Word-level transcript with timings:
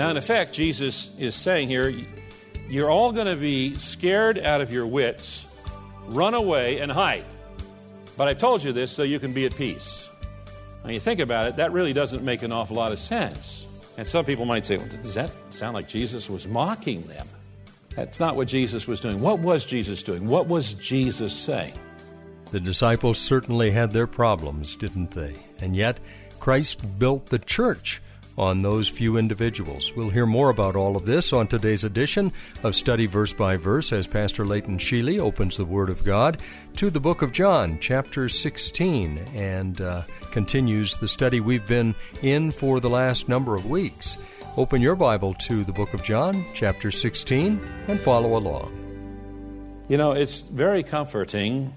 Now, 0.00 0.08
in 0.08 0.16
effect, 0.16 0.54
Jesus 0.54 1.10
is 1.18 1.34
saying 1.34 1.68
here, 1.68 1.92
you're 2.70 2.88
all 2.88 3.12
going 3.12 3.26
to 3.26 3.36
be 3.36 3.74
scared 3.74 4.38
out 4.38 4.62
of 4.62 4.72
your 4.72 4.86
wits, 4.86 5.44
run 6.06 6.32
away, 6.32 6.78
and 6.78 6.90
hide. 6.90 7.26
But 8.16 8.26
I've 8.26 8.38
told 8.38 8.64
you 8.64 8.72
this 8.72 8.90
so 8.90 9.02
you 9.02 9.18
can 9.18 9.34
be 9.34 9.44
at 9.44 9.54
peace. 9.54 10.08
When 10.80 10.94
you 10.94 11.00
think 11.00 11.20
about 11.20 11.48
it, 11.48 11.56
that 11.56 11.72
really 11.72 11.92
doesn't 11.92 12.24
make 12.24 12.42
an 12.42 12.50
awful 12.50 12.76
lot 12.76 12.92
of 12.92 12.98
sense. 12.98 13.66
And 13.98 14.06
some 14.06 14.24
people 14.24 14.46
might 14.46 14.64
say, 14.64 14.78
well, 14.78 14.88
does 14.88 15.12
that 15.16 15.30
sound 15.50 15.74
like 15.74 15.86
Jesus 15.86 16.30
was 16.30 16.48
mocking 16.48 17.02
them? 17.02 17.28
That's 17.94 18.18
not 18.18 18.36
what 18.36 18.48
Jesus 18.48 18.86
was 18.86 19.00
doing. 19.00 19.20
What 19.20 19.40
was 19.40 19.66
Jesus 19.66 20.02
doing? 20.02 20.26
What 20.28 20.46
was 20.46 20.72
Jesus 20.72 21.34
saying? 21.34 21.74
The 22.52 22.60
disciples 22.60 23.18
certainly 23.18 23.70
had 23.70 23.92
their 23.92 24.06
problems, 24.06 24.76
didn't 24.76 25.10
they? 25.10 25.34
And 25.58 25.76
yet, 25.76 26.00
Christ 26.38 26.98
built 26.98 27.26
the 27.26 27.38
church 27.38 28.00
on 28.38 28.62
those 28.62 28.88
few 28.88 29.16
individuals. 29.16 29.92
We'll 29.94 30.10
hear 30.10 30.26
more 30.26 30.50
about 30.50 30.76
all 30.76 30.96
of 30.96 31.06
this 31.06 31.32
on 31.32 31.46
today's 31.46 31.84
edition 31.84 32.32
of 32.62 32.74
Study 32.74 33.06
Verse 33.06 33.32
by 33.32 33.56
Verse 33.56 33.92
as 33.92 34.06
Pastor 34.06 34.44
Leighton 34.44 34.78
Sheely 34.78 35.18
opens 35.18 35.56
the 35.56 35.64
Word 35.64 35.90
of 35.90 36.04
God 36.04 36.38
to 36.76 36.90
the 36.90 37.00
book 37.00 37.22
of 37.22 37.32
John, 37.32 37.78
chapter 37.80 38.28
16, 38.28 39.18
and 39.34 39.80
uh, 39.80 40.02
continues 40.32 40.96
the 40.96 41.08
study 41.08 41.40
we've 41.40 41.66
been 41.66 41.94
in 42.22 42.52
for 42.52 42.80
the 42.80 42.90
last 42.90 43.28
number 43.28 43.54
of 43.54 43.68
weeks. 43.68 44.16
Open 44.56 44.82
your 44.82 44.96
Bible 44.96 45.34
to 45.34 45.64
the 45.64 45.72
book 45.72 45.94
of 45.94 46.02
John, 46.02 46.44
chapter 46.54 46.90
16, 46.90 47.60
and 47.88 48.00
follow 48.00 48.36
along. 48.36 48.76
You 49.88 49.96
know, 49.96 50.12
it's 50.12 50.42
very 50.42 50.82
comforting 50.82 51.74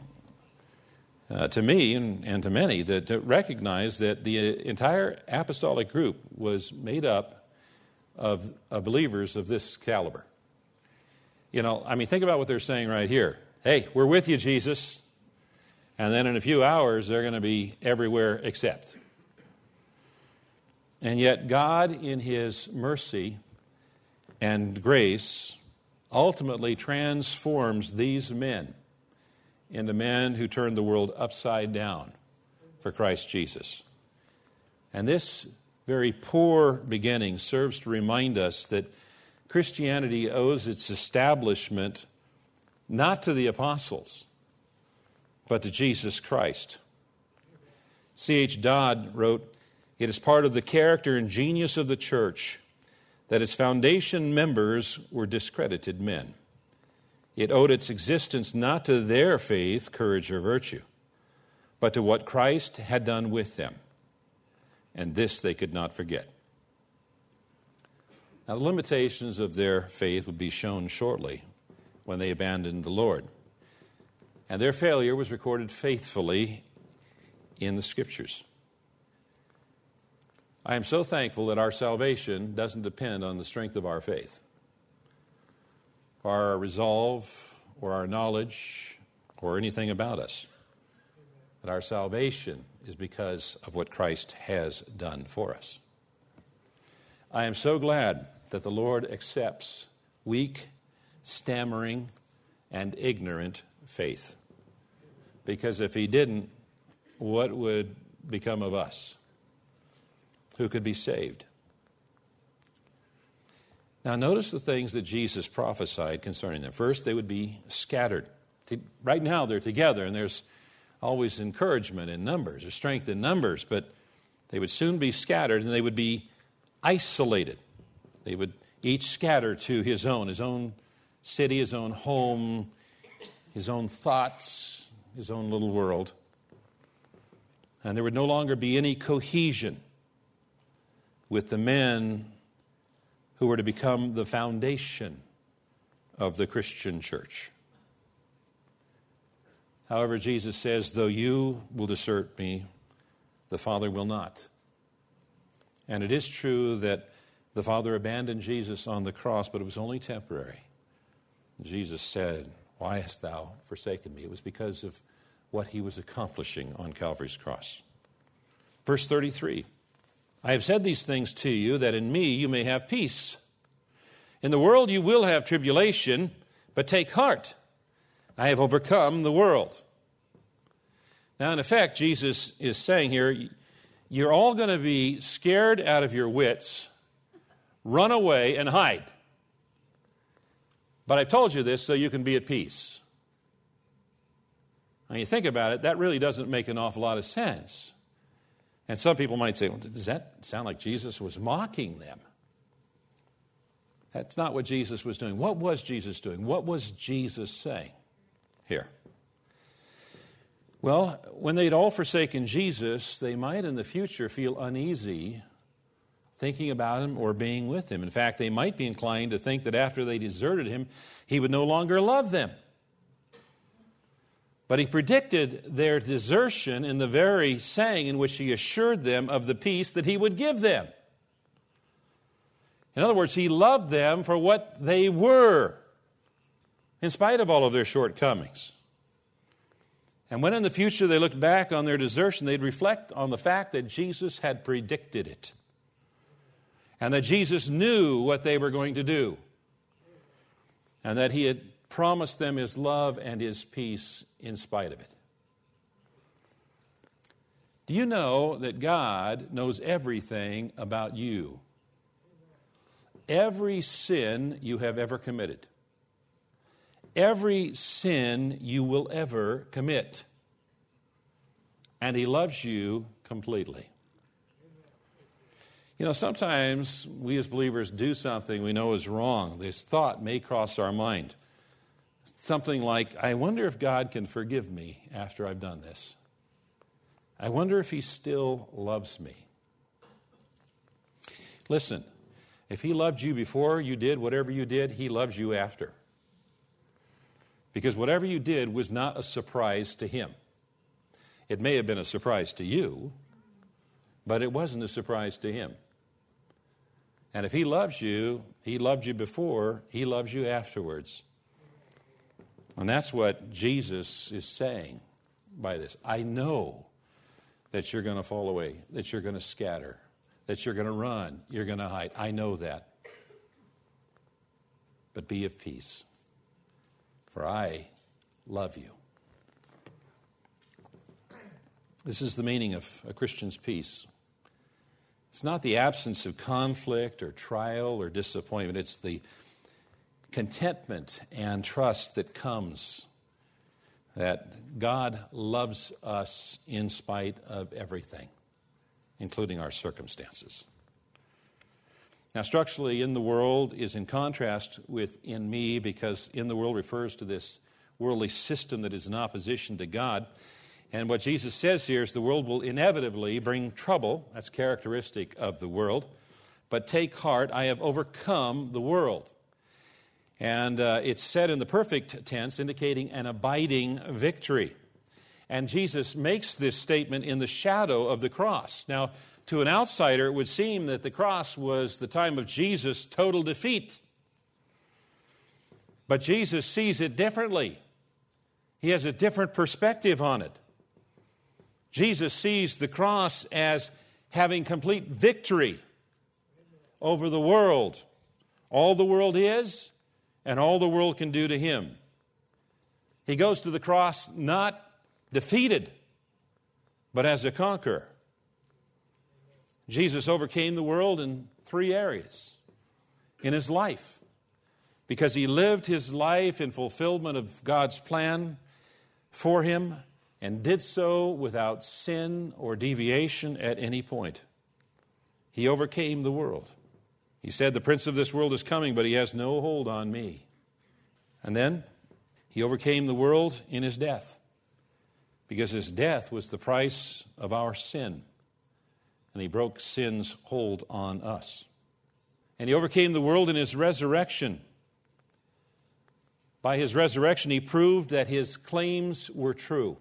uh, 1.29 1.47
to 1.49 1.61
me 1.61 1.95
and, 1.95 2.25
and 2.25 2.43
to 2.43 2.49
many 2.49 2.81
that 2.83 3.07
to 3.07 3.19
recognize 3.19 3.97
that 3.99 4.23
the 4.23 4.67
entire 4.67 5.19
apostolic 5.27 5.91
group 5.91 6.17
was 6.35 6.71
made 6.71 7.05
up 7.05 7.47
of, 8.15 8.51
of 8.69 8.83
believers 8.83 9.35
of 9.35 9.47
this 9.47 9.77
caliber. 9.77 10.25
You 11.51 11.61
know, 11.61 11.83
I 11.85 11.95
mean, 11.95 12.07
think 12.07 12.23
about 12.23 12.39
what 12.39 12.47
they're 12.47 12.59
saying 12.59 12.89
right 12.89 13.09
here. 13.09 13.39
Hey, 13.63 13.87
we're 13.93 14.05
with 14.05 14.27
you, 14.27 14.37
Jesus. 14.37 15.01
And 15.97 16.11
then 16.11 16.27
in 16.27 16.35
a 16.35 16.41
few 16.41 16.63
hours, 16.63 17.07
they're 17.07 17.21
going 17.21 17.33
to 17.33 17.41
be 17.41 17.75
everywhere 17.81 18.39
except. 18.43 18.97
And 21.01 21.19
yet, 21.19 21.47
God, 21.47 22.03
in 22.03 22.19
His 22.19 22.71
mercy 22.71 23.37
and 24.41 24.81
grace, 24.81 25.55
ultimately 26.11 26.75
transforms 26.75 27.93
these 27.93 28.31
men 28.31 28.73
into 29.73 29.91
men 29.91 30.35
who 30.35 30.47
turned 30.47 30.77
the 30.77 30.83
world 30.83 31.11
upside 31.17 31.73
down 31.73 32.13
for 32.79 32.91
Christ 32.91 33.27
Jesus. 33.27 33.83
And 34.93 35.07
this 35.07 35.47
very 35.87 36.11
poor 36.11 36.73
beginning 36.73 37.39
serves 37.39 37.79
to 37.79 37.89
remind 37.89 38.37
us 38.37 38.67
that 38.67 38.93
Christianity 39.49 40.29
owes 40.29 40.67
its 40.67 40.89
establishment 40.89 42.05
not 42.87 43.23
to 43.23 43.33
the 43.33 43.47
apostles, 43.47 44.25
but 45.47 45.61
to 45.63 45.71
Jesus 45.71 46.19
Christ. 46.19 46.77
C.H. 48.15 48.61
Dodd 48.61 49.15
wrote, 49.15 49.53
It 49.97 50.09
is 50.09 50.19
part 50.19 50.45
of 50.45 50.53
the 50.53 50.61
character 50.61 51.17
and 51.17 51.29
genius 51.29 51.77
of 51.77 51.87
the 51.87 51.95
church 51.95 52.59
that 53.29 53.41
its 53.41 53.53
foundation 53.53 54.33
members 54.33 54.99
were 55.11 55.25
discredited 55.25 55.99
men. 55.99 56.35
It 57.35 57.51
owed 57.51 57.71
its 57.71 57.89
existence 57.89 58.53
not 58.53 58.85
to 58.85 59.01
their 59.01 59.39
faith, 59.39 59.91
courage, 59.91 60.31
or 60.31 60.39
virtue, 60.39 60.81
but 61.79 61.93
to 61.93 62.03
what 62.03 62.25
Christ 62.25 62.77
had 62.77 63.03
done 63.03 63.31
with 63.31 63.55
them. 63.55 63.75
And 64.93 65.15
this 65.15 65.39
they 65.39 65.55
could 65.55 65.73
not 65.73 65.93
forget. 65.93 66.27
Now, 68.47 68.57
the 68.57 68.63
limitations 68.63 69.39
of 69.39 69.55
their 69.55 69.83
faith 69.83 70.27
would 70.27 70.37
be 70.37 70.49
shown 70.49 70.87
shortly 70.87 71.43
when 72.03 72.19
they 72.19 72.29
abandoned 72.29 72.83
the 72.83 72.91
Lord. 72.91 73.27
And 74.49 74.61
their 74.61 74.73
failure 74.73 75.15
was 75.15 75.31
recorded 75.31 75.71
faithfully 75.71 76.63
in 77.59 77.75
the 77.75 77.81
Scriptures. 77.81 78.43
I 80.65 80.75
am 80.75 80.83
so 80.83 81.03
thankful 81.03 81.47
that 81.47 81.57
our 81.57 81.71
salvation 81.71 82.53
doesn't 82.53 82.83
depend 82.83 83.23
on 83.23 83.37
the 83.37 83.45
strength 83.45 83.75
of 83.75 83.85
our 83.85 84.01
faith 84.01 84.42
our 86.23 86.57
resolve 86.57 87.29
or 87.81 87.93
our 87.93 88.07
knowledge 88.07 88.99
or 89.41 89.57
anything 89.57 89.89
about 89.89 90.19
us. 90.19 90.47
That 91.61 91.71
our 91.71 91.81
salvation 91.81 92.65
is 92.85 92.95
because 92.95 93.57
of 93.63 93.75
what 93.75 93.89
Christ 93.89 94.33
has 94.33 94.81
done 94.81 95.25
for 95.25 95.53
us. 95.53 95.79
I 97.31 97.45
am 97.45 97.53
so 97.53 97.79
glad 97.79 98.27
that 98.51 98.63
the 98.63 98.71
Lord 98.71 99.09
accepts 99.09 99.87
weak, 100.25 100.67
stammering, 101.23 102.09
and 102.71 102.95
ignorant 102.97 103.61
faith. 103.85 104.35
Because 105.45 105.79
if 105.79 105.93
He 105.93 106.07
didn't, 106.07 106.49
what 107.17 107.51
would 107.51 107.95
become 108.29 108.61
of 108.61 108.73
us? 108.73 109.15
Who 110.57 110.69
could 110.69 110.83
be 110.83 110.93
saved? 110.93 111.45
Now, 114.05 114.15
notice 114.15 114.51
the 114.51 114.59
things 114.59 114.93
that 114.93 115.03
Jesus 115.03 115.47
prophesied 115.47 116.21
concerning 116.21 116.61
them. 116.61 116.73
First, 116.73 117.05
they 117.05 117.13
would 117.13 117.27
be 117.27 117.59
scattered. 117.69 118.29
Right 119.01 119.23
now, 119.23 119.45
they're 119.45 119.61
together, 119.61 120.05
and 120.05 120.15
there's 120.15 120.43
always 121.01 121.39
encouragement 121.39 122.09
in 122.09 122.23
numbers, 122.23 122.65
or 122.65 122.71
strength 122.71 123.07
in 123.07 123.21
numbers, 123.21 123.63
but 123.63 123.93
they 124.49 124.59
would 124.59 124.71
soon 124.71 124.97
be 124.97 125.11
scattered 125.11 125.61
and 125.63 125.71
they 125.71 125.81
would 125.81 125.95
be 125.95 126.29
isolated. 126.81 127.59
They 128.23 128.35
would 128.35 128.53
each 128.81 129.03
scatter 129.03 129.55
to 129.55 129.81
his 129.81 130.05
own, 130.05 130.27
his 130.27 130.41
own 130.41 130.73
city, 131.21 131.59
his 131.59 131.73
own 131.73 131.91
home, 131.91 132.71
his 133.53 133.69
own 133.69 133.87
thoughts, 133.87 134.89
his 135.15 135.31
own 135.31 135.49
little 135.49 135.71
world. 135.71 136.11
And 137.83 137.97
there 137.97 138.03
would 138.03 138.13
no 138.13 138.25
longer 138.25 138.55
be 138.55 138.77
any 138.77 138.95
cohesion 138.95 139.79
with 141.29 141.49
the 141.49 141.57
men 141.57 142.25
who 143.43 143.47
were 143.47 143.57
to 143.57 143.63
become 143.63 144.13
the 144.13 144.25
foundation 144.25 145.17
of 146.17 146.37
the 146.37 146.47
Christian 146.47 147.01
church. 147.01 147.51
However, 149.89 150.17
Jesus 150.17 150.55
says, 150.55 150.93
Though 150.93 151.07
you 151.07 151.61
will 151.75 151.87
desert 151.87 152.39
me, 152.39 152.63
the 153.49 153.57
Father 153.57 153.91
will 153.91 154.05
not. 154.05 154.47
And 155.89 156.05
it 156.05 156.11
is 156.13 156.25
true 156.25 156.79
that 156.79 157.09
the 157.53 157.63
Father 157.63 157.95
abandoned 157.95 158.39
Jesus 158.39 158.87
on 158.87 159.03
the 159.03 159.11
cross, 159.11 159.49
but 159.49 159.59
it 159.59 159.65
was 159.65 159.75
only 159.75 159.99
temporary. 159.99 160.61
Jesus 161.61 162.01
said, 162.01 162.49
Why 162.77 163.01
hast 163.01 163.21
thou 163.21 163.51
forsaken 163.67 164.15
me? 164.15 164.23
It 164.23 164.29
was 164.29 164.39
because 164.39 164.85
of 164.85 165.01
what 165.51 165.67
he 165.67 165.81
was 165.81 165.97
accomplishing 165.97 166.73
on 166.77 166.93
Calvary's 166.93 167.35
cross. 167.35 167.81
Verse 168.85 169.05
33 169.05 169.65
I 170.43 170.51
have 170.51 170.63
said 170.63 170.83
these 170.83 171.03
things 171.03 171.33
to 171.35 171.49
you 171.49 171.77
that 171.77 171.93
in 171.93 172.11
me 172.11 172.33
you 172.33 172.49
may 172.49 172.63
have 172.65 172.89
peace. 172.89 173.37
In 174.41 174.51
the 174.51 174.59
world 174.59 174.91
you 174.91 175.01
will 175.01 175.23
have 175.23 175.45
tribulation, 175.45 176.31
but 176.75 176.85
take 176.85 177.11
heart. 177.11 177.53
I 178.37 178.49
have 178.49 178.59
overcome 178.59 179.23
the 179.23 179.31
world. 179.31 179.81
Now, 181.39 181.51
in 181.51 181.59
effect, 181.59 181.97
Jesus 181.97 182.53
is 182.59 182.77
saying 182.77 183.11
here, 183.11 183.49
you're 184.09 184.33
all 184.33 184.53
going 184.53 184.69
to 184.69 184.77
be 184.77 185.21
scared 185.21 185.81
out 185.81 186.03
of 186.03 186.13
your 186.13 186.29
wits, 186.29 186.89
run 187.83 188.11
away, 188.11 188.57
and 188.57 188.67
hide. 188.67 189.03
But 191.07 191.19
I've 191.19 191.29
told 191.29 191.53
you 191.53 191.63
this 191.63 191.81
so 191.83 191.93
you 191.93 192.09
can 192.09 192.23
be 192.23 192.35
at 192.35 192.45
peace. 192.45 192.99
When 195.07 195.19
you 195.19 195.25
think 195.25 195.45
about 195.45 195.73
it, 195.73 195.81
that 195.83 195.97
really 195.97 196.19
doesn't 196.19 196.49
make 196.49 196.67
an 196.67 196.77
awful 196.77 197.01
lot 197.01 197.17
of 197.17 197.25
sense. 197.25 197.92
And 198.87 198.99
some 198.99 199.15
people 199.15 199.37
might 199.37 199.57
say, 199.57 199.69
well, 199.69 199.77
does 199.77 200.05
that 200.05 200.33
sound 200.41 200.65
like 200.65 200.79
Jesus 200.79 201.21
was 201.21 201.39
mocking 201.39 201.99
them? 201.99 202.19
That's 204.11 204.37
not 204.37 204.53
what 204.53 204.65
Jesus 204.65 205.03
was 205.03 205.17
doing. 205.17 205.37
What 205.37 205.57
was 205.57 205.81
Jesus 205.81 206.19
doing? 206.19 206.45
What 206.45 206.65
was 206.65 206.91
Jesus 206.91 207.49
saying 207.49 207.91
here? 208.65 208.87
Well, 210.81 211.19
when 211.31 211.55
they'd 211.55 211.73
all 211.73 211.91
forsaken 211.91 212.45
Jesus, 212.45 213.17
they 213.17 213.35
might 213.35 213.63
in 213.63 213.75
the 213.75 213.85
future 213.85 214.27
feel 214.29 214.59
uneasy 214.59 215.41
thinking 216.35 216.71
about 216.71 217.01
him 217.01 217.17
or 217.17 217.31
being 217.31 217.69
with 217.69 217.89
him. 217.89 218.03
In 218.03 218.09
fact, 218.09 218.37
they 218.37 218.49
might 218.49 218.75
be 218.75 218.85
inclined 218.85 219.31
to 219.31 219.39
think 219.39 219.63
that 219.63 219.75
after 219.75 220.03
they 220.03 220.17
deserted 220.17 220.67
him, 220.67 220.87
he 221.25 221.39
would 221.39 221.51
no 221.51 221.63
longer 221.63 222.01
love 222.01 222.31
them. 222.31 222.51
But 224.67 224.79
he 224.79 224.85
predicted 224.85 225.63
their 225.75 225.99
desertion 225.99 226.85
in 226.85 226.97
the 226.97 227.07
very 227.07 227.59
saying 227.59 228.07
in 228.07 228.17
which 228.17 228.37
he 228.37 228.53
assured 228.53 229.03
them 229.03 229.29
of 229.29 229.45
the 229.45 229.55
peace 229.55 229.91
that 229.91 230.05
he 230.05 230.17
would 230.17 230.37
give 230.37 230.61
them. 230.61 230.87
In 232.95 233.03
other 233.03 233.13
words, 233.13 233.33
he 233.33 233.49
loved 233.49 233.89
them 233.89 234.23
for 234.23 234.37
what 234.37 234.77
they 234.79 235.09
were, 235.09 235.75
in 237.01 237.09
spite 237.09 237.39
of 237.39 237.49
all 237.49 237.65
of 237.65 237.73
their 237.73 237.85
shortcomings. 237.85 238.71
And 240.31 240.41
when 240.41 240.53
in 240.53 240.63
the 240.63 240.69
future 240.69 241.07
they 241.07 241.19
looked 241.19 241.39
back 241.39 241.71
on 241.71 241.85
their 241.85 241.97
desertion, 241.97 242.47
they'd 242.47 242.61
reflect 242.61 243.11
on 243.11 243.29
the 243.29 243.37
fact 243.37 243.73
that 243.73 243.83
Jesus 243.83 244.39
had 244.39 244.63
predicted 244.63 245.27
it 245.27 245.51
and 247.03 247.13
that 247.13 247.21
Jesus 247.21 247.67
knew 247.67 248.21
what 248.21 248.43
they 248.43 248.57
were 248.57 248.69
going 248.69 248.93
to 248.93 249.03
do, 249.03 249.37
and 251.03 251.17
that 251.17 251.33
He 251.33 251.43
had 251.43 251.59
promised 251.93 252.39
them 252.39 252.55
His 252.55 252.75
love 252.75 253.19
and 253.21 253.39
His 253.39 253.63
peace 253.63 254.25
in 254.39 254.57
spite 254.57 254.91
of 254.91 254.99
it. 254.99 255.13
Do 257.85 257.93
you 257.93 258.07
know 258.07 258.57
that 258.57 258.79
God 258.79 259.53
knows 259.53 259.79
everything 259.79 260.71
about 260.75 261.15
you? 261.15 261.59
Every 263.29 263.81
sin 263.81 264.57
you 264.59 264.79
have 264.79 264.97
ever 264.97 265.19
committed, 265.19 265.67
every 267.15 267.75
sin 267.75 268.57
you 268.59 268.83
will 268.83 269.07
ever 269.13 269.67
commit, 269.69 270.23
and 272.01 272.17
He 272.17 272.25
loves 272.25 272.65
you 272.65 273.05
completely. 273.23 273.87
You 275.99 276.07
know, 276.07 276.13
sometimes 276.13 277.07
we 277.07 277.37
as 277.37 277.47
believers 277.47 277.91
do 277.91 278.15
something 278.15 278.63
we 278.63 278.73
know 278.73 278.93
is 278.93 279.07
wrong. 279.07 279.59
This 279.59 279.83
thought 279.83 280.23
may 280.23 280.39
cross 280.39 280.79
our 280.79 280.91
mind. 280.91 281.35
Something 282.25 282.81
like, 282.81 283.15
I 283.21 283.33
wonder 283.33 283.65
if 283.65 283.79
God 283.79 284.11
can 284.11 284.27
forgive 284.27 284.71
me 284.71 285.01
after 285.13 285.47
I've 285.47 285.59
done 285.59 285.81
this. 285.81 286.15
I 287.39 287.49
wonder 287.49 287.79
if 287.79 287.89
He 287.89 288.01
still 288.01 288.69
loves 288.73 289.19
me. 289.19 289.33
Listen, 291.69 292.03
if 292.69 292.81
He 292.81 292.93
loved 292.93 293.21
you 293.21 293.33
before 293.33 293.81
you 293.81 293.95
did 293.95 294.19
whatever 294.19 294.51
you 294.51 294.65
did, 294.65 294.91
He 294.91 295.09
loves 295.09 295.37
you 295.37 295.53
after. 295.53 295.91
Because 297.73 297.95
whatever 297.95 298.25
you 298.25 298.39
did 298.39 298.73
was 298.73 298.91
not 298.91 299.17
a 299.17 299.23
surprise 299.23 299.95
to 299.95 300.07
Him. 300.07 300.33
It 301.49 301.59
may 301.59 301.75
have 301.75 301.85
been 301.85 301.97
a 301.97 302.05
surprise 302.05 302.53
to 302.53 302.63
you, 302.63 303.11
but 304.25 304.41
it 304.41 304.53
wasn't 304.53 304.83
a 304.83 304.87
surprise 304.87 305.37
to 305.39 305.51
Him. 305.51 305.73
And 307.33 307.45
if 307.45 307.51
He 307.51 307.63
loves 307.63 308.01
you, 308.01 308.43
He 308.61 308.77
loved 308.77 309.05
you 309.05 309.13
before, 309.13 309.83
He 309.89 310.05
loves 310.05 310.33
you 310.33 310.47
afterwards. 310.47 311.23
And 312.77 312.89
that's 312.89 313.13
what 313.13 313.51
Jesus 313.51 314.31
is 314.31 314.45
saying 314.45 314.99
by 315.57 315.77
this. 315.77 315.95
I 316.03 316.23
know 316.23 316.85
that 317.71 317.91
you're 317.93 318.01
going 318.01 318.17
to 318.17 318.23
fall 318.23 318.49
away, 318.49 318.77
that 318.91 319.11
you're 319.11 319.21
going 319.21 319.35
to 319.35 319.41
scatter, 319.41 319.97
that 320.47 320.65
you're 320.65 320.75
going 320.75 320.87
to 320.87 320.93
run, 320.93 321.41
you're 321.49 321.65
going 321.65 321.79
to 321.79 321.87
hide. 321.87 322.11
I 322.17 322.31
know 322.31 322.55
that. 322.57 322.87
But 325.13 325.27
be 325.27 325.45
of 325.45 325.59
peace, 325.59 326.03
for 327.33 327.45
I 327.45 327.87
love 328.47 328.77
you. 328.77 328.89
This 332.05 332.21
is 332.21 332.35
the 332.35 332.43
meaning 332.43 332.73
of 332.73 333.01
a 333.07 333.13
Christian's 333.13 333.55
peace. 333.55 334.07
It's 335.29 335.43
not 335.43 335.61
the 335.61 335.77
absence 335.77 336.25
of 336.25 336.35
conflict 336.35 337.23
or 337.23 337.31
trial 337.31 338.01
or 338.01 338.09
disappointment, 338.09 338.77
it's 338.77 338.97
the 338.97 339.21
contentment 340.33 341.21
and 341.31 341.63
trust 341.63 342.15
that 342.15 342.33
comes 342.33 343.05
that 344.15 344.79
God 344.79 345.19
loves 345.31 345.91
us 346.03 346.59
in 346.67 346.89
spite 346.89 347.37
of 347.47 347.71
everything, 347.73 348.27
including 349.19 349.59
our 349.59 349.71
circumstances. 349.71 350.65
Now, 352.35 352.41
structurally, 352.41 353.01
in 353.01 353.13
the 353.13 353.21
world 353.21 353.73
is 353.73 353.95
in 353.95 354.05
contrast 354.05 354.79
with 354.87 355.17
in 355.23 355.49
me 355.49 355.79
because 355.79 356.29
in 356.33 356.47
the 356.47 356.55
world 356.55 356.75
refers 356.75 357.15
to 357.17 357.25
this 357.25 357.59
worldly 357.99 358.29
system 358.29 358.81
that 358.81 358.93
is 358.93 359.07
in 359.07 359.13
opposition 359.13 359.77
to 359.77 359.85
God. 359.85 360.25
And 360.91 361.09
what 361.09 361.21
Jesus 361.21 361.53
says 361.53 361.85
here 361.85 362.01
is 362.01 362.11
the 362.11 362.21
world 362.21 362.47
will 362.47 362.61
inevitably 362.61 363.39
bring 363.39 363.71
trouble. 363.71 364.27
That's 364.33 364.49
characteristic 364.49 365.35
of 365.37 365.59
the 365.59 365.67
world. 365.67 366.05
But 366.69 366.87
take 366.87 367.15
heart, 367.15 367.51
I 367.51 367.65
have 367.65 367.81
overcome 367.81 368.69
the 368.71 368.81
world. 368.81 369.31
And 370.39 370.79
uh, 370.79 371.01
it's 371.03 371.23
said 371.23 371.49
in 371.49 371.59
the 371.59 371.65
perfect 371.65 372.25
tense, 372.25 372.59
indicating 372.59 373.11
an 373.11 373.25
abiding 373.25 374.01
victory. 374.09 374.75
And 375.49 375.67
Jesus 375.67 376.15
makes 376.15 376.55
this 376.55 376.75
statement 376.75 377.25
in 377.25 377.39
the 377.39 377.47
shadow 377.47 378.07
of 378.07 378.21
the 378.21 378.29
cross. 378.29 378.85
Now, 378.87 379.11
to 379.47 379.61
an 379.61 379.67
outsider, 379.67 380.27
it 380.27 380.33
would 380.33 380.47
seem 380.47 380.85
that 380.87 381.03
the 381.03 381.11
cross 381.11 381.57
was 381.57 381.97
the 381.97 382.07
time 382.07 382.37
of 382.39 382.45
Jesus' 382.45 383.05
total 383.05 383.43
defeat. 383.43 383.99
But 386.07 386.21
Jesus 386.21 386.65
sees 386.65 387.01
it 387.01 387.15
differently, 387.15 387.79
he 388.79 388.89
has 388.89 389.05
a 389.05 389.13
different 389.13 389.53
perspective 389.53 390.21
on 390.21 390.41
it. 390.41 390.51
Jesus 391.91 392.33
sees 392.33 392.75
the 392.77 392.87
cross 392.87 393.45
as 393.45 393.91
having 394.29 394.63
complete 394.63 395.07
victory 395.07 395.79
over 396.99 397.29
the 397.29 397.39
world. 397.39 397.97
All 398.69 398.95
the 398.95 399.05
world 399.05 399.35
is, 399.37 399.91
and 400.45 400.59
all 400.59 400.79
the 400.79 400.89
world 400.89 401.17
can 401.17 401.31
do 401.31 401.47
to 401.47 401.57
him. 401.57 401.95
He 403.25 403.35
goes 403.35 403.61
to 403.61 403.71
the 403.71 403.79
cross 403.79 404.29
not 404.35 404.81
defeated, 405.31 405.91
but 407.13 407.25
as 407.25 407.45
a 407.45 407.51
conqueror. 407.51 408.07
Jesus 409.89 410.27
overcame 410.27 410.75
the 410.75 410.83
world 410.83 411.19
in 411.19 411.47
three 411.65 411.93
areas 411.93 412.57
in 413.41 413.53
his 413.53 413.69
life 413.69 414.19
because 415.07 415.33
he 415.33 415.47
lived 415.47 415.85
his 415.85 416.13
life 416.13 416.61
in 416.61 416.71
fulfillment 416.71 417.37
of 417.37 417.63
God's 417.63 417.99
plan 417.99 418.57
for 419.31 419.63
him 419.63 419.95
and 420.41 420.63
did 420.63 420.81
so 420.81 421.29
without 421.29 421.83
sin 421.83 422.53
or 422.57 422.75
deviation 422.75 423.57
at 423.57 423.79
any 423.79 424.01
point. 424.01 424.41
He 425.51 425.67
overcame 425.67 426.23
the 426.23 426.31
world. 426.31 426.69
He 427.43 427.51
said, 427.51 427.73
The 427.73 427.81
prince 427.81 428.07
of 428.07 428.15
this 428.15 428.33
world 428.33 428.53
is 428.53 428.63
coming, 428.63 428.95
but 428.95 429.05
he 429.05 429.13
has 429.13 429.33
no 429.33 429.59
hold 429.59 429.87
on 429.87 430.11
me. 430.11 430.47
And 431.43 431.55
then 431.55 431.83
he 432.47 432.63
overcame 432.63 433.05
the 433.05 433.13
world 433.13 433.61
in 433.69 433.83
his 433.83 433.97
death, 433.97 434.39
because 435.49 435.71
his 435.71 435.91
death 435.91 436.31
was 436.31 436.49
the 436.49 436.57
price 436.57 437.25
of 437.37 437.51
our 437.51 437.73
sin, 437.73 438.23
and 439.33 439.41
he 439.41 439.49
broke 439.49 439.81
sin's 439.81 440.37
hold 440.43 440.85
on 440.89 441.21
us. 441.21 441.65
And 442.57 442.69
he 442.69 442.73
overcame 442.73 443.11
the 443.11 443.21
world 443.21 443.49
in 443.49 443.57
his 443.57 443.75
resurrection. 443.75 444.61
By 446.61 446.77
his 446.77 446.95
resurrection, 446.95 447.51
he 447.51 447.59
proved 447.59 448.11
that 448.11 448.29
his 448.29 448.55
claims 448.55 449.29
were 449.29 449.53
true 449.53 449.97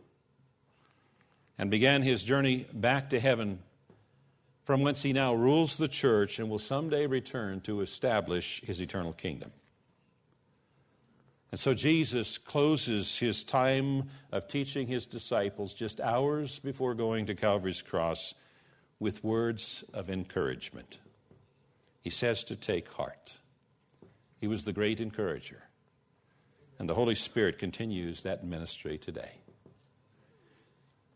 and 1.59 1.71
began 1.71 2.03
his 2.03 2.23
journey 2.23 2.67
back 2.73 3.11
to 3.11 3.19
heaven, 3.19 3.59
from 4.65 4.83
whence 4.83 5.03
he 5.03 5.13
now 5.13 5.35
rules 5.35 5.77
the 5.77 5.89
church 5.89 6.39
and 6.39 6.49
will 6.49 6.59
someday 6.59 7.07
return 7.07 7.61
to 7.63 7.81
establish 7.81 8.61
his 8.63 8.81
eternal 8.81 9.13
kingdom. 9.13 9.53
And 11.51 11.61
so 11.61 11.75
Jesus 11.75 12.39
closes 12.39 13.19
his 13.19 13.45
time 13.45 14.09
of 14.31 14.49
teaching 14.49 14.87
his 14.87 15.05
disciples 15.05 15.75
just 15.75 16.01
hours 16.01 16.59
before 16.61 16.95
going 16.95 17.27
to 17.27 17.35
Calvary's 17.35 17.83
cross 17.83 18.35
with 18.99 19.23
words 19.23 19.85
of 19.93 20.09
encouragement. 20.09 20.99
He 22.01 22.09
says 22.09 22.43
to 22.45 22.57
take 22.57 22.89
heart. 22.95 23.37
He 24.41 24.47
was 24.47 24.65
the 24.65 24.73
great 24.73 24.99
encourager. 24.99 25.65
And 26.79 26.89
the 26.89 26.95
Holy 26.95 27.15
Spirit 27.15 27.59
continues 27.59 28.23
that 28.23 28.45
ministry 28.45 28.97
today. 28.97 29.33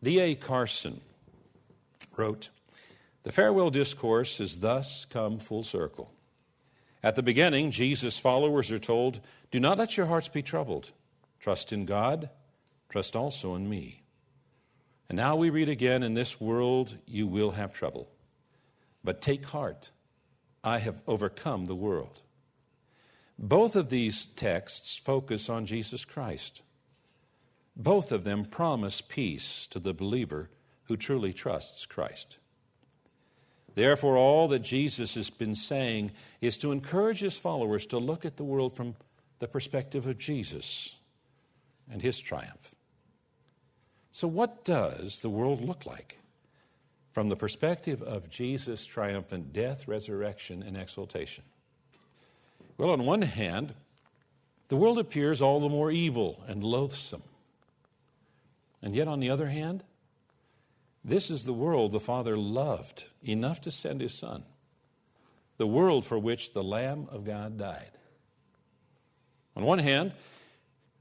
D.A. 0.03 0.35
Carson 0.35 1.01
wrote 2.15 2.49
The 3.23 3.31
farewell 3.31 3.69
discourse 3.69 4.37
has 4.37 4.59
thus 4.59 5.05
come 5.05 5.39
full 5.39 5.63
circle. 5.63 6.13
At 7.03 7.15
the 7.15 7.23
beginning, 7.23 7.71
Jesus' 7.71 8.17
followers 8.17 8.71
are 8.71 8.79
told, 8.79 9.19
Do 9.51 9.59
not 9.59 9.77
let 9.77 9.97
your 9.97 10.07
hearts 10.07 10.27
be 10.27 10.41
troubled. 10.41 10.91
Trust 11.39 11.71
in 11.71 11.85
God, 11.85 12.29
trust 12.89 13.15
also 13.15 13.55
in 13.55 13.69
me. 13.69 14.03
And 15.09 15.15
now 15.15 15.35
we 15.35 15.49
read 15.49 15.69
again, 15.69 16.03
In 16.03 16.15
this 16.15 16.41
world 16.41 16.97
you 17.05 17.27
will 17.27 17.51
have 17.51 17.73
trouble. 17.73 18.09
But 19.03 19.21
take 19.21 19.45
heart, 19.45 19.91
I 20.63 20.79
have 20.79 21.01
overcome 21.07 21.65
the 21.65 21.75
world. 21.75 22.21
Both 23.39 23.75
of 23.75 23.89
these 23.89 24.25
texts 24.25 24.97
focus 24.97 25.49
on 25.49 25.65
Jesus 25.65 26.03
Christ. 26.03 26.63
Both 27.75 28.11
of 28.11 28.23
them 28.23 28.45
promise 28.45 28.99
peace 28.99 29.67
to 29.67 29.79
the 29.79 29.93
believer 29.93 30.49
who 30.85 30.97
truly 30.97 31.31
trusts 31.31 31.85
Christ. 31.85 32.39
Therefore, 33.77 34.17
all 34.17 34.47
that 34.47 34.63
Jesus 34.63 35.13
has 35.13 35.29
been 35.29 35.53
saying 35.53 36.09
is 36.41 36.57
to 36.57 36.71
encourage 36.71 37.19
his 37.19 37.37
followers 37.37 37.85
to 37.85 37.99
look 37.99 38.25
at 38.25 38.35
the 38.35 38.43
world 38.43 38.75
from 38.75 38.95
the 39.37 39.47
perspective 39.47 40.07
of 40.07 40.17
Jesus 40.17 40.95
and 41.87 42.01
his 42.01 42.19
triumph. 42.19 42.73
So, 44.11 44.27
what 44.27 44.65
does 44.65 45.21
the 45.21 45.29
world 45.29 45.61
look 45.61 45.85
like 45.85 46.17
from 47.11 47.29
the 47.29 47.35
perspective 47.35 48.01
of 48.01 48.31
Jesus' 48.31 48.83
triumphant 48.83 49.53
death, 49.53 49.87
resurrection, 49.87 50.63
and 50.63 50.75
exaltation? 50.75 51.43
Well, 52.79 52.89
on 52.89 53.05
one 53.05 53.21
hand, 53.21 53.75
the 54.69 54.75
world 54.75 54.97
appears 54.97 55.39
all 55.39 55.59
the 55.59 55.69
more 55.69 55.91
evil 55.91 56.43
and 56.47 56.63
loathsome. 56.63 57.21
And 58.81 58.95
yet, 58.95 59.07
on 59.07 59.19
the 59.19 59.29
other 59.29 59.49
hand, 59.49 59.83
this 61.07 61.31
is 61.31 61.45
the 61.45 61.53
world 61.53 61.93
the 61.93 61.99
Father 61.99 62.37
loved 62.37 63.05
enough 63.23 63.61
to 63.61 63.71
send 63.71 64.01
His 64.01 64.13
Son, 64.13 64.43
the 65.57 65.65
world 65.65 66.05
for 66.05 66.19
which 66.19 66.53
the 66.53 66.63
Lamb 66.63 67.07
of 67.09 67.25
God 67.25 67.57
died. 67.57 67.91
On 69.55 69.63
one 69.63 69.79
hand, 69.79 70.11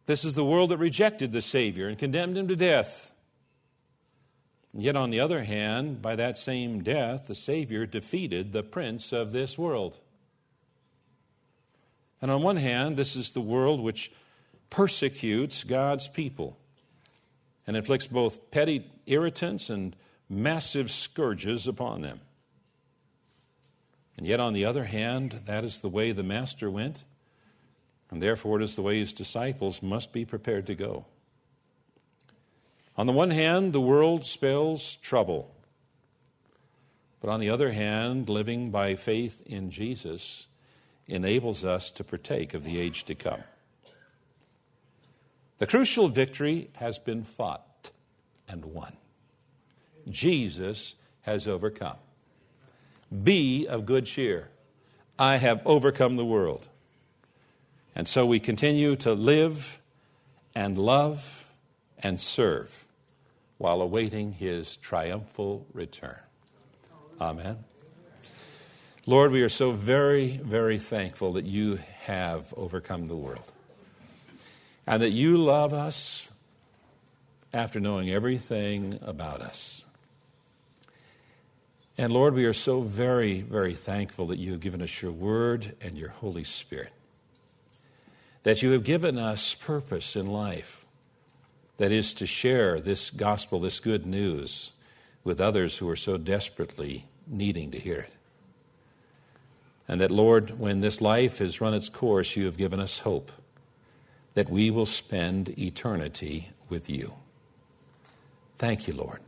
this 0.06 0.24
is 0.24 0.34
the 0.34 0.44
world 0.44 0.70
that 0.70 0.78
rejected 0.78 1.32
the 1.32 1.42
Savior 1.42 1.88
and 1.88 1.98
condemned 1.98 2.38
him 2.38 2.46
to 2.48 2.56
death. 2.56 3.12
And 4.72 4.82
yet, 4.82 4.96
on 4.96 5.10
the 5.10 5.20
other 5.20 5.42
hand, 5.42 6.00
by 6.00 6.14
that 6.16 6.38
same 6.38 6.82
death, 6.82 7.26
the 7.26 7.34
Savior 7.34 7.84
defeated 7.84 8.52
the 8.52 8.62
prince 8.62 9.12
of 9.12 9.32
this 9.32 9.58
world. 9.58 9.98
And 12.22 12.30
on 12.30 12.42
one 12.42 12.56
hand, 12.56 12.96
this 12.96 13.16
is 13.16 13.32
the 13.32 13.40
world 13.40 13.80
which 13.80 14.12
persecutes 14.70 15.64
God's 15.64 16.08
people 16.08 16.56
and 17.66 17.76
inflicts 17.76 18.06
both 18.06 18.50
petty 18.50 18.88
irritants 19.06 19.70
and 19.70 19.96
massive 20.28 20.90
scourges 20.90 21.66
upon 21.66 22.02
them. 22.02 22.20
And 24.16 24.26
yet, 24.26 24.40
on 24.40 24.54
the 24.54 24.64
other 24.64 24.84
hand, 24.84 25.42
that 25.46 25.64
is 25.64 25.80
the 25.80 25.88
way 25.88 26.12
the 26.12 26.22
Master 26.22 26.70
went, 26.70 27.04
and 28.10 28.22
therefore 28.22 28.60
it 28.60 28.64
is 28.64 28.76
the 28.76 28.82
way 28.82 28.98
his 28.98 29.12
disciples 29.12 29.82
must 29.82 30.12
be 30.12 30.24
prepared 30.24 30.66
to 30.66 30.74
go. 30.74 31.04
On 32.96 33.06
the 33.06 33.12
one 33.12 33.30
hand, 33.30 33.72
the 33.72 33.80
world 33.80 34.24
spells 34.24 34.96
trouble. 34.96 35.54
But 37.20 37.28
on 37.30 37.40
the 37.40 37.50
other 37.50 37.72
hand, 37.72 38.28
living 38.28 38.70
by 38.70 38.94
faith 38.94 39.42
in 39.44 39.70
Jesus 39.70 40.46
enables 41.06 41.64
us 41.64 41.90
to 41.90 42.04
partake 42.04 42.54
of 42.54 42.64
the 42.64 42.78
age 42.78 43.04
to 43.04 43.14
come. 43.14 43.42
The 45.58 45.66
crucial 45.66 46.08
victory 46.08 46.70
has 46.74 46.98
been 46.98 47.24
fought 47.24 47.90
and 48.48 48.64
won. 48.66 48.96
Jesus 50.08 50.94
has 51.22 51.48
overcome. 51.48 51.96
Be 53.22 53.66
of 53.66 53.86
good 53.86 54.06
cheer. 54.06 54.50
I 55.18 55.38
have 55.38 55.62
overcome 55.64 56.16
the 56.16 56.24
world. 56.24 56.66
And 57.94 58.06
so 58.06 58.26
we 58.26 58.38
continue 58.38 58.96
to 58.96 59.14
live 59.14 59.80
and 60.54 60.76
love 60.76 61.46
and 61.98 62.20
serve 62.20 62.84
while 63.56 63.80
awaiting 63.80 64.32
his 64.32 64.76
triumphal 64.76 65.66
return. 65.72 66.18
Amen. 67.18 67.64
Lord, 69.06 69.30
we 69.30 69.42
are 69.42 69.48
so 69.48 69.72
very, 69.72 70.36
very 70.36 70.78
thankful 70.78 71.32
that 71.34 71.46
you 71.46 71.78
have 72.00 72.52
overcome 72.54 73.08
the 73.08 73.16
world 73.16 73.52
and 74.86 75.02
that 75.02 75.10
you 75.10 75.36
love 75.36 75.74
us 75.74 76.30
after 77.52 77.80
knowing 77.80 78.10
everything 78.10 78.98
about 79.02 79.40
us. 79.40 79.84
And 81.98 82.12
Lord, 82.12 82.34
we 82.34 82.44
are 82.44 82.52
so 82.52 82.82
very, 82.82 83.40
very 83.40 83.74
thankful 83.74 84.26
that 84.26 84.38
you 84.38 84.52
have 84.52 84.60
given 84.60 84.82
us 84.82 85.00
your 85.00 85.12
word 85.12 85.74
and 85.80 85.96
your 85.96 86.10
Holy 86.10 86.44
Spirit, 86.44 86.92
that 88.42 88.62
you 88.62 88.72
have 88.72 88.84
given 88.84 89.18
us 89.18 89.54
purpose 89.54 90.14
in 90.14 90.26
life, 90.26 90.84
that 91.78 91.92
is 91.92 92.12
to 92.14 92.26
share 92.26 92.80
this 92.80 93.10
gospel, 93.10 93.60
this 93.60 93.80
good 93.80 94.06
news, 94.06 94.72
with 95.24 95.40
others 95.40 95.78
who 95.78 95.88
are 95.88 95.96
so 95.96 96.16
desperately 96.16 97.06
needing 97.26 97.70
to 97.70 97.78
hear 97.78 98.00
it. 98.00 98.12
And 99.88 100.00
that, 100.00 100.10
Lord, 100.10 100.58
when 100.58 100.80
this 100.80 101.00
life 101.00 101.38
has 101.38 101.60
run 101.60 101.74
its 101.74 101.88
course, 101.88 102.36
you 102.36 102.44
have 102.44 102.56
given 102.56 102.78
us 102.78 103.00
hope 103.00 103.32
that 104.36 104.50
we 104.50 104.70
will 104.70 104.86
spend 104.86 105.58
eternity 105.58 106.50
with 106.68 106.90
you. 106.90 107.14
Thank 108.58 108.86
you, 108.86 108.92
Lord, 108.92 109.20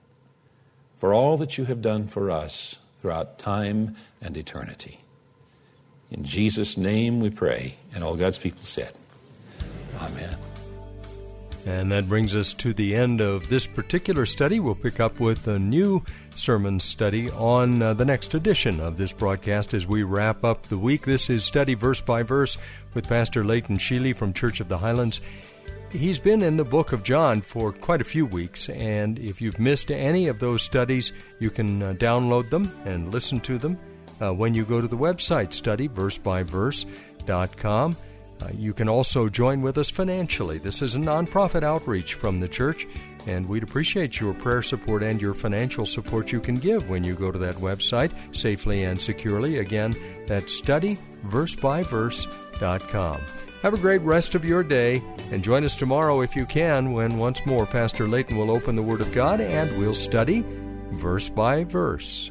for 0.98 1.14
all 1.14 1.38
that 1.38 1.56
you 1.56 1.64
have 1.64 1.80
done 1.80 2.06
for 2.08 2.30
us 2.30 2.78
throughout 3.00 3.38
time 3.38 3.96
and 4.20 4.36
eternity. 4.36 4.98
In 6.10 6.24
Jesus' 6.24 6.76
name 6.76 7.20
we 7.20 7.30
pray, 7.30 7.76
and 7.94 8.04
all 8.04 8.16
God's 8.16 8.38
people 8.38 8.62
said, 8.62 8.92
Amen. 9.98 10.36
And 11.68 11.92
that 11.92 12.08
brings 12.08 12.34
us 12.34 12.54
to 12.54 12.72
the 12.72 12.96
end 12.96 13.20
of 13.20 13.50
this 13.50 13.66
particular 13.66 14.24
study. 14.24 14.58
We'll 14.58 14.74
pick 14.74 15.00
up 15.00 15.20
with 15.20 15.46
a 15.46 15.58
new 15.58 16.02
sermon 16.34 16.80
study 16.80 17.30
on 17.30 17.82
uh, 17.82 17.92
the 17.92 18.06
next 18.06 18.32
edition 18.32 18.80
of 18.80 18.96
this 18.96 19.12
broadcast 19.12 19.74
as 19.74 19.86
we 19.86 20.02
wrap 20.02 20.44
up 20.44 20.62
the 20.62 20.78
week. 20.78 21.04
This 21.04 21.28
is 21.28 21.44
Study 21.44 21.74
Verse 21.74 22.00
by 22.00 22.22
Verse 22.22 22.56
with 22.94 23.06
Pastor 23.06 23.44
Leighton 23.44 23.76
Sheely 23.76 24.16
from 24.16 24.32
Church 24.32 24.60
of 24.60 24.68
the 24.68 24.78
Highlands. 24.78 25.20
He's 25.90 26.18
been 26.18 26.40
in 26.40 26.56
the 26.56 26.64
book 26.64 26.92
of 26.92 27.02
John 27.02 27.42
for 27.42 27.70
quite 27.70 28.00
a 28.00 28.04
few 28.04 28.24
weeks, 28.24 28.70
and 28.70 29.18
if 29.18 29.42
you've 29.42 29.58
missed 29.58 29.90
any 29.90 30.28
of 30.28 30.38
those 30.38 30.62
studies, 30.62 31.12
you 31.38 31.50
can 31.50 31.82
uh, 31.82 31.92
download 31.98 32.48
them 32.48 32.74
and 32.86 33.12
listen 33.12 33.40
to 33.40 33.58
them 33.58 33.78
uh, 34.22 34.32
when 34.32 34.54
you 34.54 34.64
go 34.64 34.80
to 34.80 34.88
the 34.88 34.96
website 34.96 35.50
studyversebyverse.com. 35.50 37.96
Uh, 38.40 38.48
you 38.56 38.72
can 38.72 38.88
also 38.88 39.28
join 39.28 39.60
with 39.62 39.78
us 39.78 39.90
financially. 39.90 40.58
This 40.58 40.82
is 40.82 40.94
a 40.94 40.98
nonprofit 40.98 41.62
outreach 41.62 42.14
from 42.14 42.40
the 42.40 42.48
church, 42.48 42.86
and 43.26 43.48
we'd 43.48 43.62
appreciate 43.62 44.20
your 44.20 44.34
prayer 44.34 44.62
support 44.62 45.02
and 45.02 45.20
your 45.20 45.34
financial 45.34 45.84
support 45.84 46.30
you 46.30 46.38
can 46.40 46.54
give 46.56 46.88
when 46.88 47.02
you 47.04 47.14
go 47.14 47.32
to 47.32 47.38
that 47.38 47.56
website 47.56 48.12
safely 48.34 48.84
and 48.84 48.98
securely. 49.00 49.58
Again, 49.58 49.96
that's 50.26 50.60
studyversebyverse.com. 50.60 53.20
Have 53.62 53.74
a 53.74 53.78
great 53.78 54.02
rest 54.02 54.36
of 54.36 54.44
your 54.44 54.62
day, 54.62 55.02
and 55.32 55.42
join 55.42 55.64
us 55.64 55.76
tomorrow 55.76 56.20
if 56.20 56.36
you 56.36 56.46
can 56.46 56.92
when 56.92 57.18
once 57.18 57.44
more 57.44 57.66
Pastor 57.66 58.06
Leighton 58.06 58.36
will 58.36 58.52
open 58.52 58.76
the 58.76 58.82
Word 58.82 59.00
of 59.00 59.12
God 59.12 59.40
and 59.40 59.76
we'll 59.78 59.94
study 59.94 60.44
verse 60.92 61.28
by 61.28 61.64
verse. 61.64 62.30